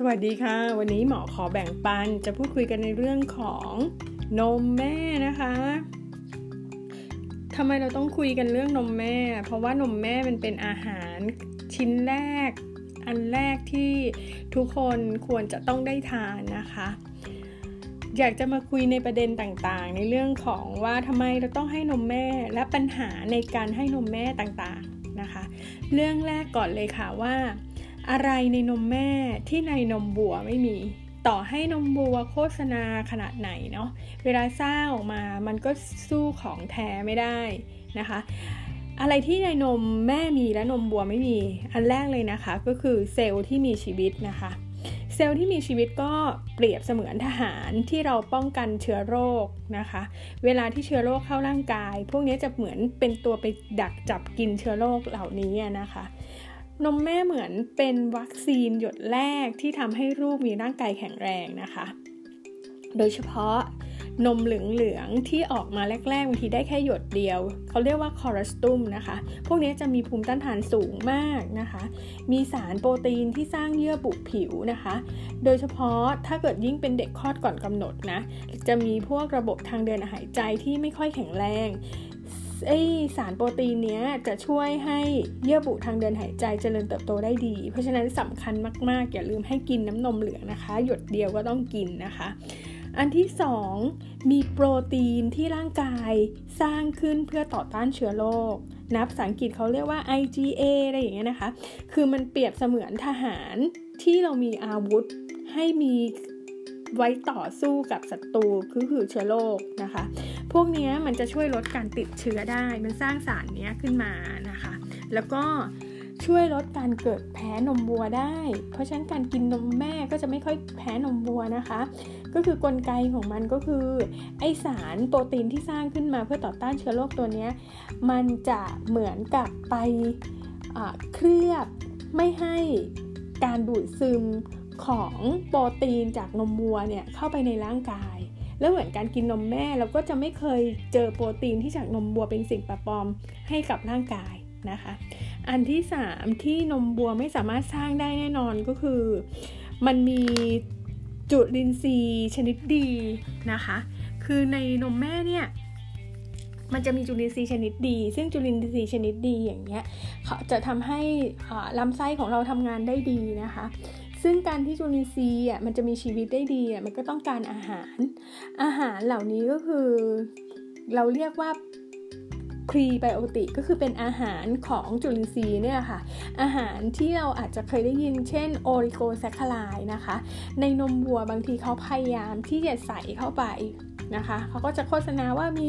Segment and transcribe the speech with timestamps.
[0.00, 3.72] สวัสดีค่ะ วันนี้หมอขอแบ่งปันจะพูดคุยกันในเรื่องของ
[4.40, 4.96] นมแม่
[5.26, 5.54] นะคะ
[7.56, 11.18] ทำไมเราต้องคุยกันเรื่องนมแม่ เพราะว่านมแม่มันเป็นอาหาร
[11.74, 12.14] ชิ้นแร
[12.48, 12.50] ก
[13.06, 13.92] อันแรกที่
[14.54, 16.88] ทุกคนควรจะต้องได้ทานนะคะ
[18.18, 25.42] อยากจะมาคุยในประเด็นต่างๆ ในเรื่องของว่าทำไมเราต้องให้นมแม่และปัญหาในการให้นมแม่ต่างๆนะคะ
[25.94, 27.34] เรื่องแรกก่อนเลยค่ะว่า
[28.10, 29.10] อะไรในนมแม่
[29.48, 30.76] ที่ในนมบัวไม่มี
[31.26, 33.88] ต่อให้นมบัวโฆษณาขนาดไหนเนาะ
[34.24, 35.70] เวลาสร้างออกมามันก็
[36.08, 37.38] สู้ของแท้ไม่ได้
[37.98, 38.18] นะคะ
[39.00, 41.38] อะไรที่ในนมแม่มีและนมบัวไม่มี
[41.72, 44.50] อันแรกเลยนะคะ ก็คือเซลล์ที่มีชีวิตนะคะ
[45.14, 46.12] เซลล์ที่มีชีวิตก็
[46.54, 49.46] เปรียบเสมือนทหารที่เราป้องกันเชื้อโรค
[49.78, 50.02] นะคะ
[50.44, 53.44] เวลาที่เชื้อโรคเข้าร่างกาย พวกนี้จะเหมือนเป็นตัวไป
[53.80, 56.04] ดักจับกินเชื้อโรคเหล่านี้นะคะ
[56.84, 61.86] นมแม่เหมือนเป็นวัคซีนหยดแรกที่ทำให้ลูกมีร่างกายแข็งแรงนะคะ
[62.98, 63.58] โดยเฉพาะ
[64.26, 71.82] นมเหลืองๆที่ออกมาแรกๆบางทีได้แค่หยดเดียว เขาเรียกว่าคอรัสตุมนะคะ พวกนี้จะมีภูมิต้านทานสูงมากนะคะ
[72.32, 74.94] มีสารโปรตีนที่สร้างเยื่อบุผิวนะคะ
[75.44, 78.20] โดยเฉพาะถ้าเกิดยิ่งเป็นเด็กคลอดก่อนกำหนดนะ
[78.68, 81.68] จะมีพวกระบบทางเดินหายใจที่ไม่ค่อยแข็งแรง
[82.68, 82.72] ไอ
[83.16, 84.98] สารโปรตีนเนี้ยจะช่วยให้
[85.44, 88.54] เยื่อบุทางเดินหายใจเจริญเติบโตได้ดี เพราะฉะนั้นสำคัญ
[88.90, 92.28] มากๆ อย่าลืมให้กินน้ำนมเหลืองนะคะ หยดเดียวก็ต้องกินนะคะ
[92.98, 93.26] อันที่
[93.78, 96.12] 2 มีโปรตีนที่ร่างกาย
[96.60, 98.56] สร้างขึ้นเพื่อต่อต้านเชื้อโรค
[98.94, 101.48] นับภาษาอังกฤษเขาเรียกว่า IgA อะไรอย่างเงี้ยนะคะ
[101.92, 103.56] คือมันเปรียบเสมือนทหาร
[104.02, 105.04] ที่เรามีอาวุธ
[105.52, 105.94] ให้มี
[106.96, 110.02] ไว้ต่อสู้กับศัตรูคือคือเชื้อโรคนะคะ
[110.52, 114.12] พวกนี้มันจะช่วยลดการติดเชื้อได้ มันสร้างสารนี้ขึ้นมา
[114.50, 114.72] นะคะ
[115.14, 115.42] แล้วก็
[116.24, 118.36] ช่วยลดการเกิดแพ้นมวัวได้
[118.72, 121.80] เพราะฉะนั้นการกินนมแม่ก็จะไม่ค่อยแพ้นมวัวนะคะ
[122.34, 123.86] ก็คือกลไกของมันก็คือ
[124.40, 127.48] ไอสารโปรตีนที่สร้างขึ้นมาเพื่อต่อต้านเชื้อโรคตัวนี้
[128.10, 129.76] มันจะเหมือนกับไป
[131.14, 131.66] เคลือบ
[132.16, 132.56] ไม่ให้
[133.44, 134.24] การดูดซึม
[134.86, 135.14] ของ
[135.48, 138.16] โปรตีนจากนมวัวเนี่ยเข้าไปในร่างกาย
[138.60, 140.60] แล้วเหมือนการกินนมแม่เราก็จะไม่เคย
[140.92, 143.06] เจอโปรตีนที่จากนมวัวเป็นสิ่งแปลกปลอม
[143.48, 144.34] ให้กับร่างกาย
[144.70, 144.92] นะคะ
[145.48, 145.80] อันที่
[146.12, 149.02] 3 ที่นมวัวไม่สามารถสร้างได้แน่นอนก็คือ
[149.86, 150.20] มันมี
[151.32, 152.88] จุลินทรีย์ชนิดดี
[153.52, 153.76] นะคะ
[154.24, 155.46] คือในนมแม่เนี่ย
[156.74, 159.84] มันจะมีจุลินทรีย์ชนิดดี ซึ่งจุลินทรีย์ชนิดดีอย่างเงี้ย
[160.24, 161.00] เขาจะทำให้
[161.78, 163.64] ลำไส้ของเราทำงานได้ดีนะคะ
[164.28, 167.96] ซึ่งการที่จุลินทรีย์อะมันจะมีชีวิตได้ดีอะมันก็ต้องการอาหาร
[168.62, 169.88] อาหารเหล่านี้ก็คือ
[170.94, 171.50] เราเรียกว่า
[172.70, 175.98] พรีไบโอติกก็คือเป็นอาหารของจุลินทรีย์เนี่ยค่ะ
[176.40, 179.56] อาหารที่เราอาจจะเคยได้ยินเช่นโอริโกแซคคาไล
[179.94, 180.16] นะคะ
[180.60, 183.44] ในนมวัวบางทีเขาพยายามที่จะใส่เข้าไป
[184.16, 185.68] นะคะเขาก็จะโฆษณาว่ามี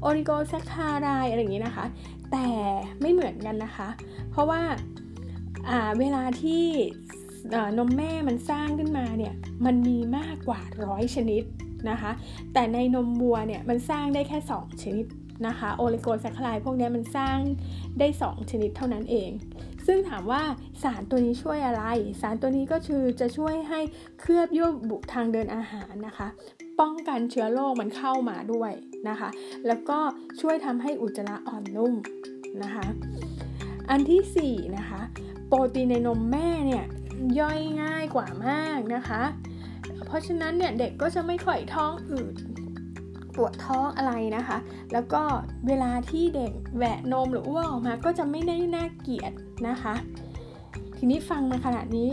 [0.00, 1.86] โอริโกแซคคาไลอะไรอย่างนี้นะคะ
[2.32, 2.48] แต่
[3.00, 3.88] ไม่เหมือนกันนะคะ
[4.30, 4.62] เพราะว่า
[5.98, 6.64] เวลาที่
[7.78, 11.42] นมแม่มันสร้างขึ้นมาเนี่ยมันมีมากกว่าร้อยชนิด
[11.90, 12.12] นะคะ
[12.52, 15.06] แต่ในนมวัวเนี่ยมันสร้างได้แค่ 2 ชนิด
[15.46, 17.38] นะคะโอเลโกแซคคลายพวกนี้มันสร้าง
[17.98, 19.30] ได้ 2 ชนิดเท่านั้นเอง
[19.86, 20.42] ซึ่งถามว่า
[20.82, 21.84] สารตัวนี้ช่วยอะไร
[22.20, 23.80] สารตัวนี้ก็คือจะช่วยให้
[24.20, 26.28] เคลือบยื่อบุทางเดินอาหารนะคะ
[26.80, 28.72] ป้องกันเชื้อโรคมันเข้ามาด้วย
[29.08, 29.28] นะคะ
[29.66, 29.98] แล้วก็
[30.40, 31.94] ช่วยทำให้อุจจาระอ่อนนุ่ม
[32.62, 32.86] นะคะ
[33.90, 35.00] อันที่4นะคะ
[35.46, 36.84] โปรตีนในนมแม่เนี่ย
[37.40, 39.22] ย่อยง่ายกว่ามากนะคะ
[40.06, 42.34] เพราะฉะนั้นเนี่ยเด็กก็จะไม่ค่อยท้องอืด
[43.34, 44.58] ปวดท้องอะไรนะคะ
[44.92, 45.22] แล้วก็
[45.66, 49.32] เวลาที่เด็กแหวะนมหรืออ้วกออกมาก็จะไม่ได้น่าเกลียด
[49.68, 49.94] นะคะ
[50.96, 52.10] ทีนี้ฟังมาขนาดนี้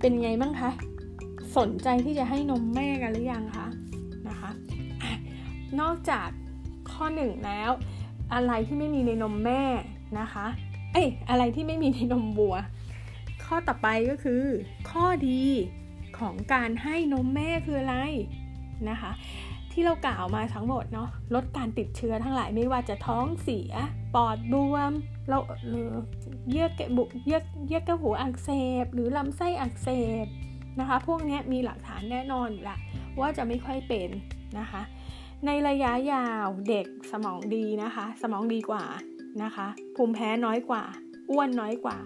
[0.00, 0.70] เป็นไงบ้างคะ
[1.56, 3.66] สนใจที่จะให้นมแม่กันหรือยังคะ
[4.28, 4.50] นะคะ
[5.80, 6.28] นอกจาก
[6.90, 7.70] ข้อหนึ่งแล้ว
[8.34, 9.62] อะไรที่ไม่มีในนมแม่
[10.20, 10.46] นะคะ
[10.92, 12.54] เอ้ยอะไรที่ไม่มีในนมบัว
[13.46, 14.42] ข้อต่อไปก็คือ
[14.90, 15.42] ข้อดี
[16.18, 17.96] ของการให้นมแม่คืออะไร
[18.90, 19.12] นะคะ
[19.72, 23.72] ที่เรากล่าวมาทั้งหมดเนาะลดการติดเชื้อทั้งหลายไม่ว่าจะท้องเสีย
[24.14, 24.92] ปอดบวม
[25.28, 25.38] เรา
[25.68, 25.92] หรือ
[26.50, 28.50] เยื่อแกบุเยื่อเยื่อกระหูอักเส
[28.84, 29.88] บ หรือลำไส้อักเส
[30.24, 30.26] บ
[30.80, 32.78] นะคะ พวกนี้มีหลักฐานแน่นอนอยู่ละ
[33.20, 34.08] ว่าจะไม่ค่อยเป็น
[34.58, 34.82] นะคะ
[35.46, 38.84] ในระยะยาวเด็กสมองดีนะคะ สมองดีกว่า
[39.42, 39.66] นะคะ
[39.96, 40.84] ภูมิแพ้น้อยกว่า
[41.30, 41.98] อ้วนน้อยกว่า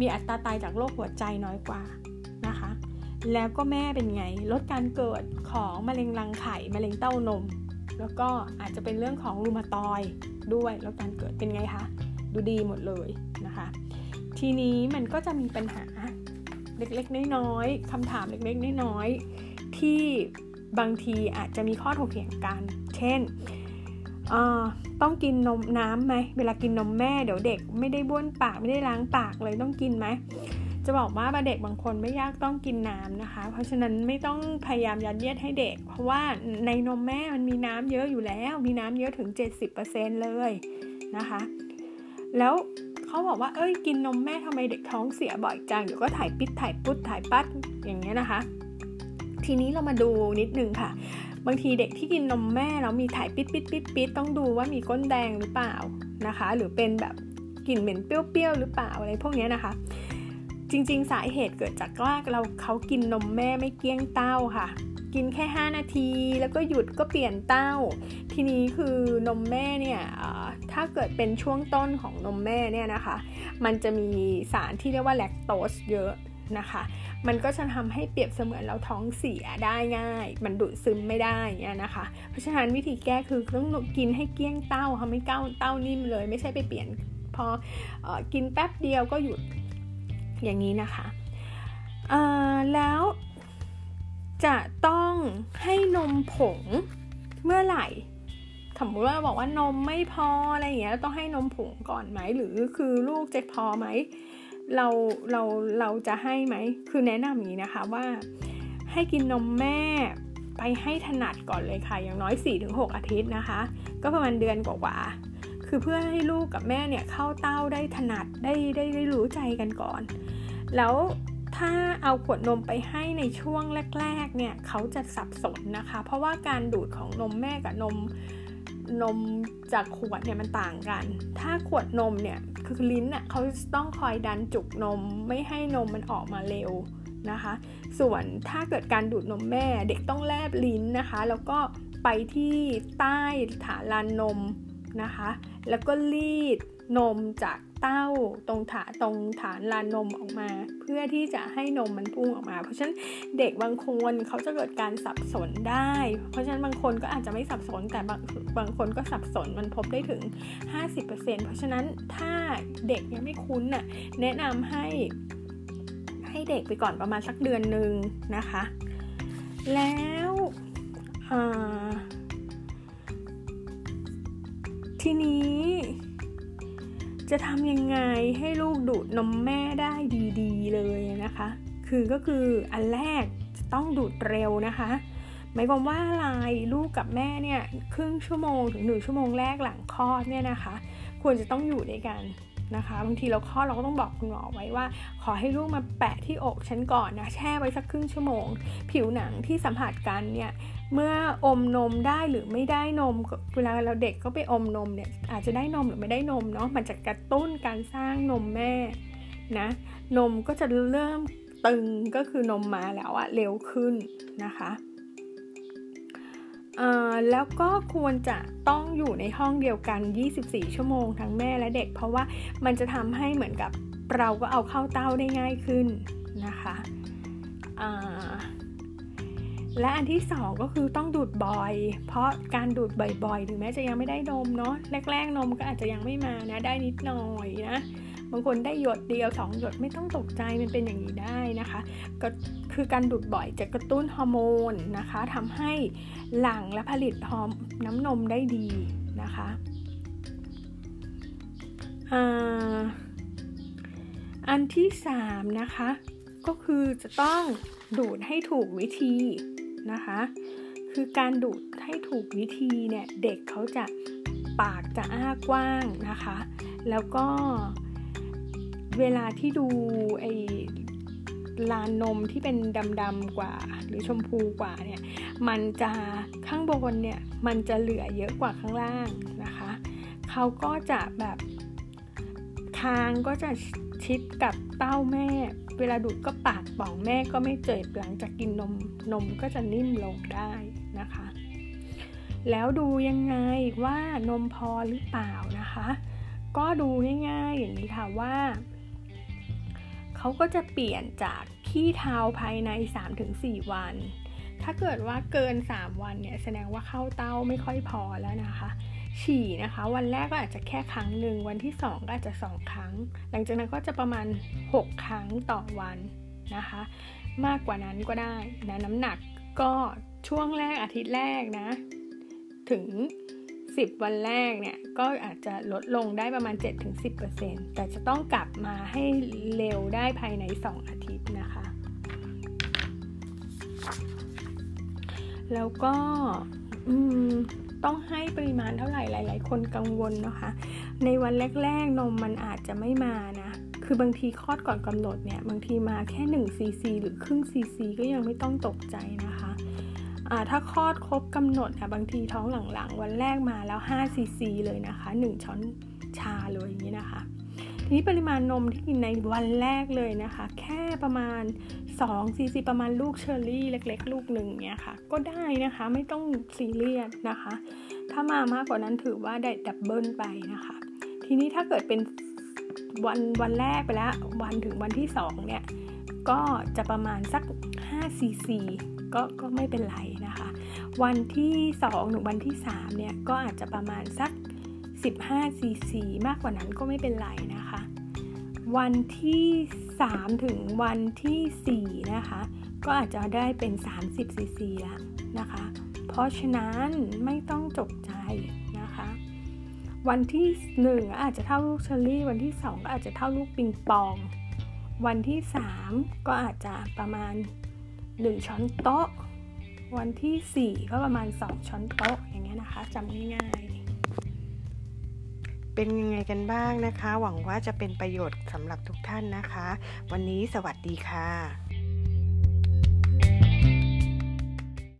[0.00, 1.82] มีอัตราตายจากโรคหัวใจน้อยกว่า
[2.48, 2.70] นะคะ
[3.32, 7.44] แล้วก็แม่เป็นไง ลดการเกิดของมะเร็งรังไข่มะเร็งเต้านม
[8.00, 8.28] แล้วก็
[8.60, 10.00] อาจจะเป็นเรื่องของรูมาตอย
[10.54, 11.84] ด้วยลดการเกิดเป็นไงคะ
[12.32, 13.08] ดูดีหมดเลย
[13.46, 13.66] นะคะ
[14.38, 15.84] ทีนี้มันก็จะมีปัญหา
[16.78, 20.02] เล็กๆ น้อยๆคำถามเล็กๆ น้อยๆที่
[20.78, 22.60] บางทีอาจจะมีข้อถกเถียงกัน
[22.96, 23.20] เช่น
[25.02, 30.06] ต้องกินนมน้ำไหมเวลากินนมแม่เดี๋ยวเด็กไม่ได้บ้วนปากไม่ได้ล้างปากเลยต้องกินไหม
[30.84, 36.20] จะบอกว่าเด็กบางคนไม่ยากต้องกินน้ำนะคะ เพราะฉะนั้นไม่ต้องพยายามยัดเยียดให้เด็ก เพราะว่า
[36.66, 39.28] ในนมแม่มันมีน้ำเยอะอยู่แล้ว มีน้ำเยอะถึง
[39.76, 40.52] 70%เลย
[41.16, 41.40] นะคะ
[42.38, 42.54] แล้ว
[43.06, 47.46] เขาบอกว่าเอ้ยกินนมแม่ทำไมเด็กท้องเสียบ่อยจังเดี๋ยวก็ถ่ายปิดถ่ายปุ๊ดถ่ายปัด
[47.84, 48.40] อย่างเงี้ยนะคะ
[49.44, 50.10] ทีนี้เรามาดู
[50.40, 50.90] นิดนึงค่ะ
[51.50, 55.74] บางทีเด็กที่กินนมแม่แล้วมีถ่ายปิดปิดปิดปิดต้องดูว่ามีก้นแดงหรือเปล่า
[56.26, 57.14] นะคะ หรือเป็นแบบ
[57.66, 59.72] กลิ่นเหม็นเปรี้ยวๆหรือเปล่าอะไรพวกนี้นะคะ
[60.70, 64.68] จริงๆ สาเหตุเกิดจากว่าเราเขากินนมแม่ไม่เกี้ยงเต้าค่ะ
[65.14, 66.08] กินแค่ 5 นาที
[66.40, 67.72] แล้วก็หยุดก็เปลี่ยนเต้า
[68.32, 68.96] ทีนี้คือ
[69.28, 70.02] นมแม่เนี่ย
[70.72, 73.16] ถ้าเกิดเป็นช่วงต้นของนมแม่เนี่ยนะคะ
[73.64, 74.08] มันจะมี
[74.52, 76.12] สารที่เรียกว่าแลคโตสเยอะ
[76.58, 76.82] นะคะ
[77.26, 83.66] มันก็จะทำให้เปรียบเสมือนเราท้องเสียได้ง่าย มันดูดซึมไม่ได้เนี่ยนะคะ เพราะฉะนั้นวิธีแก้คือต้อง
[83.96, 86.88] กินให้เกี้ยงเต้าค่ะไม่เก้าเต้านิ่มเลย ไม่ใช่ไปเปลี่ยน
[87.36, 87.46] พอ
[88.06, 89.40] อกินแป๊บเดียวก็หยุด
[90.44, 91.06] อย่างนี้นะคะ
[92.74, 93.02] แล้ว
[94.44, 94.56] จะ
[94.86, 95.14] ต้อง
[95.62, 96.60] ให้นมผง
[97.44, 97.86] เมื่อไหร่
[98.80, 103.86] สมมติว่าบอกว่านมไม่พออะไรอย่างเงี้ยต้องให้นมผงก่อนไหมหรือคือลูกจะพอไหม
[104.76, 104.86] เรา
[105.32, 105.42] เรา
[105.80, 106.56] เราจะให้ไหม
[106.90, 108.04] คือแนะนำอย่างนี้นะคะว่า
[108.92, 109.80] ให้กินนมแม่
[110.58, 112.34] ไปให้ถนัดก่อนเลยค่ะ อย่างน้อย
[112.64, 113.60] 4-6 อาทิตย์นะคะ
[114.02, 114.96] ก็ประมาณเดือนกว่า
[115.66, 120.00] คือเพื่อให้ลูกกับแม่เนี่ยเข้าเต้าได้ถนัดได้ได้ได้รู้ใจกันก่อน
[120.76, 120.94] แล้ว
[121.56, 121.70] ถ้า
[122.02, 123.64] เอาขวดนมไปให้ในช่วง
[124.00, 127.96] แรกๆเนี่ยเขาจะสับสนนะคะ เพราะว่าการดูดของนมแม่กับนม
[129.02, 129.18] นม
[129.72, 131.04] จากขวดเนี่ยมันต่างกัน
[131.40, 132.38] ถ้าขวดนมเนี่ย
[132.76, 133.40] คือลิ้นอะเขา
[133.74, 136.70] ต้องคอยดันจุกนมไม่ให้นมมันออกมาเร็ว
[137.30, 137.54] นะคะ
[137.98, 141.58] ส่วนถ้าเกิดการดูดนมแม่เด็กต้องแลบลิ้นนะคะ แล้วก็
[142.04, 142.56] ไปที่
[142.98, 143.20] ใต้
[143.64, 144.38] ฐานลานนม
[145.02, 145.28] นะคะ
[145.70, 146.58] แล้วก็รีด
[146.98, 148.06] นมจากเต้า
[148.48, 150.48] ตรงฐานตรงฐานลานนมออกมา
[150.80, 152.94] เพื่อที่จะให้นมมันพุ่งออกมา เพราะฉะนั้น
[153.38, 155.92] เด็กบางคนเขาจะเกิดการสับสนได้
[156.30, 158.20] เพราะฉะนั้นบางคนก็อาจจะไม่สับสนแต่บาง
[158.58, 160.22] บางคนก็สับสนมันพบได้ถึง
[160.82, 161.84] 50%เพราะฉะนั้น
[162.16, 162.32] ถ้า
[162.88, 163.84] เด็กยังไม่คุ้นน่ะ
[164.20, 164.86] แนะนำให้
[166.28, 167.92] ให้เด็กไปก่อนประมาณสักเดือนหนึ่ง
[168.36, 168.62] นะคะ
[169.74, 169.96] แล้
[170.30, 170.32] ว
[175.02, 175.56] ทีนี้
[177.30, 177.98] จะทำยังไง
[178.38, 179.92] ให้ลูกดูดนมแม่ได้
[180.40, 181.48] ดีๆ เลยนะคะ
[181.88, 183.24] คือก็คืออันแรก
[183.58, 184.90] จะต้องดูดเร็วนะคะ
[185.54, 186.26] หมายความว่าอะไร
[186.72, 187.60] ลูกกับแม่เนี่ย
[187.94, 190.74] ครึ่งชั่วโมงถึงหนึ่งชั่วโมงแรกหลังคลอดเนี่ยนะคะ
[191.22, 192.20] ควรจะต้องอยู่ด้วยกัน
[192.76, 194.84] นะคะ บางทีเราคลอดเราก็ต้องบอกคุณหมอไว้ว่า
[195.22, 198.46] ขอให้ลูกมาแปะที่อกฉันก่อนนะแช่ไว้สักครึ่งชั่วโมง
[198.90, 200.52] ผิวหนังที่สัมผัสกันเนี่ย
[200.94, 201.14] เมื่อ
[201.46, 203.14] อมนมได้หรือไม่ได้นม
[203.56, 208.74] เวลาเราเด็กก็ไปอมนมเนี่ยอาจจะได้นมหรือไม่ได้นมเนาะมันจะกระตุ้นการสร้างนมแม่
[209.58, 209.68] นะ
[210.16, 211.20] นมก็จะเริ่ม
[211.66, 211.84] ตึง
[212.16, 213.94] ก็คือนมมาแล้วอะเร็วขึ้น
[214.44, 214.70] นะคะ
[217.30, 218.38] แล้วก็ควรจะ
[218.68, 220.00] ต้องอยู่ในห้องเดียวกัน
[220.38, 222.22] 24 ชั่วโมงทั้งแม่และเด็ก เพราะว่า
[222.64, 223.70] มันจะทำให้เหมือนกับ
[224.16, 225.86] เราก็เอาเข้าเต้าได้ง่ายขึ้น
[226.46, 226.74] นะคะ
[229.80, 231.74] และอันที่สองก็คือต้องดูดบ่อย
[232.08, 232.90] เพราะการดูด
[233.24, 234.74] บ่อยๆ ถึงแม้จะยังไม่ได้นมเนาะ
[235.10, 237.78] แรกๆนมก็อาจจะยังไม่มานะได้นิดหน่อยนะ
[238.30, 241.80] บางคนได้หยดเดียวสองหยดไม่ต้องตกใจมันเป็นอย่างนี้ได้นะคะ
[242.22, 242.28] ก็
[242.72, 244.38] คือการดูดบ่อยจะกระตุ้นฮอร์โม
[244.72, 245.72] นนะคะทำให้
[246.40, 247.48] หลั่งและผลิตฮอร์
[247.84, 248.68] น้ำนมได้ดี
[249.22, 249.48] นะคะ
[254.48, 254.88] อันที่
[255.22, 255.88] 3 นะคะ
[256.46, 257.42] ก็คือจะต้อง
[257.98, 259.14] ดูดให้ถูกวิธี
[259.92, 260.20] นะคะ
[260.92, 263.84] คือการดูดให้ถูกวิธีเนี่ย เด็กเขาจะ
[264.60, 266.36] ปากจะอ้ากว้างนะคะ
[266.90, 267.26] แล้วก็
[268.98, 269.66] เวลาที่ดู
[270.20, 270.26] ไอ
[271.70, 272.56] ลานนมที่เป็น
[273.00, 273.52] ดำๆกว่า
[273.86, 275.00] หรือชมพูกว่าเนี่ย
[275.48, 275.92] มันจะ
[276.48, 279.08] ข้างบนเนี่ยมันจะเหลือเยอะกว่าข้างล่าง
[279.44, 279.70] นะคะ
[280.30, 281.38] เขาก็จะแบบ
[282.80, 283.50] คางก็จะ
[284.04, 285.28] ชิดกับเต้าแม่
[285.78, 288.72] เวลาดูดก็ปากป่องแม่ก็ไม่เจ็บหลังจากกินนม
[289.12, 290.50] นมก็จะนิ่มลงได้
[290.98, 291.26] นะคะ
[292.50, 293.36] แล้วดูยังไง
[293.84, 295.88] ว่านมพอหรือเปล่านะคะ
[296.56, 296.88] ก็ดู
[297.28, 298.34] ง่ายๆอย่างนี้ค่ะว่า
[300.18, 302.70] เขาก็จะเปลี่ยนจากขี้เท้าภายใน
[303.20, 303.94] 3-4 วัน
[304.62, 308.70] ถ้าเกิดว่าเกิน 3 วันเนี่ยแสดงว่าเข้าเต้าไม่ค่อยพอแล้วนะคะ
[309.20, 312.92] ฉี่นะคะ วันแรกก็อาจจะแค่ครั้งหนึ่งวันที่ 2 ก็อาจจะ 2 ครั้ง
[313.30, 314.26] หลังจากนั้นก็จะประมาณ
[314.64, 315.98] 6 ครั้งต่อวัน
[316.56, 316.80] นะคะ
[317.46, 318.36] มากกว่านั้นก็ได้
[318.68, 319.18] นะน้ำหนัก
[319.60, 319.72] ก็
[320.28, 321.68] ช่วงแรกอาทิตย์แรกนะ
[322.70, 322.84] ถึง
[323.78, 326.54] 10 วันแรกเนี่ย ก็อาจจะลดลงได้ประมาณ
[327.14, 329.04] 7-10%แต่จะต้องกลับมาให้
[329.56, 331.64] เร็วได้ภายใน 2 อาทิตย์นะคะ
[335.54, 335.94] แล้วก็
[337.84, 340.50] ต้องให้ปริมาณเท่าไหร่หลาย ๆ คนกังวลนะคะ
[341.04, 341.32] ในวัน
[341.62, 343.50] แรก ๆ นมมันอาจจะไม่มานะ
[343.84, 349.47] คือบางทีคลอดก่อนกำหนดเนี่ย บางทีมาแค่1ซีซีหรือครึ่งซีซีก็ยังไม่ต้องตกใจนะคะ
[350.50, 355.60] ถ้าคลอดครบกำหนดค่ะบางทีท้องหลังๆ วันแรกมาแล้ว5ซีซีเลยนะคะ 1 ช้อน
[356.18, 357.20] ชาเลยอย่างนี้นะคะ
[357.84, 361.42] ทีนี้ปริมาณนมที่กินในวันแรกเลยนะคะ แค่ประมาณ
[361.90, 366.22] 2ซีซีประมาณลูกเชอร์รี่เล็ก ๆ ลูกหนึ่งเนี่ยค่ะ ก็ได้นะคะไม่ต้อง
[366.56, 367.52] ซีเรียสนะคะ
[368.10, 370.76] ถ้ามามากกว่านั้นถือว่าได้ double ไปนะคะ
[371.26, 372.00] ทีนี้ถ้าเกิดเป็น
[373.06, 375.62] วันวันแรกไปแล้ววันถึงวันที่2เนี่ย
[376.30, 376.40] ก็
[376.76, 377.42] จะประมาณสัก
[377.80, 378.60] 5ซีซี
[379.14, 379.96] ก็ก็ไม่เป็นไร
[380.26, 380.48] นะคะ
[381.02, 381.54] วันที่
[381.86, 384.30] 2ถึงวันที่3เนี่ยก็อาจจะประมาณสัก
[384.94, 387.80] 15 ซีซีมากกว่านั้นก็ไม่เป็นไรนะคะ
[388.76, 389.46] วันที่
[389.94, 392.40] 3 ถึงวันที่4นะคะ
[392.84, 393.72] ก็อาจจะได้เป็น
[394.04, 395.00] 30 ซีซีแล้ว
[395.38, 395.64] นะคะ
[396.08, 396.88] เพราะฉะนั้น
[397.24, 398.12] ไม่ต้องจกใจ
[398.80, 399.08] นะคะ
[400.08, 400.48] วันที่
[400.86, 404.14] 1 อาจจะเท่าลูกเชอรี่ วันที่ 2 ก็อาจจะเท่าลูกปิงปอง
[405.06, 405.40] วันที่
[405.82, 407.34] 3 ก็อาจจะประมาณ
[408.18, 409.06] 1 ช้อนโต๊ะ
[409.96, 413.74] วันที่ 4 ก็ประมาณ 2 ช้อนโต๊ะอย่างเงี้ยนะคะจำง่ายๆ
[415.74, 419.68] เป็นยังไงกันบ้างนะคะ หวังว่าจะเป็นประโยชน์สำหรับทุกท่านนะคะ
[420.12, 421.67] วันนี้สวัสดีค่ะ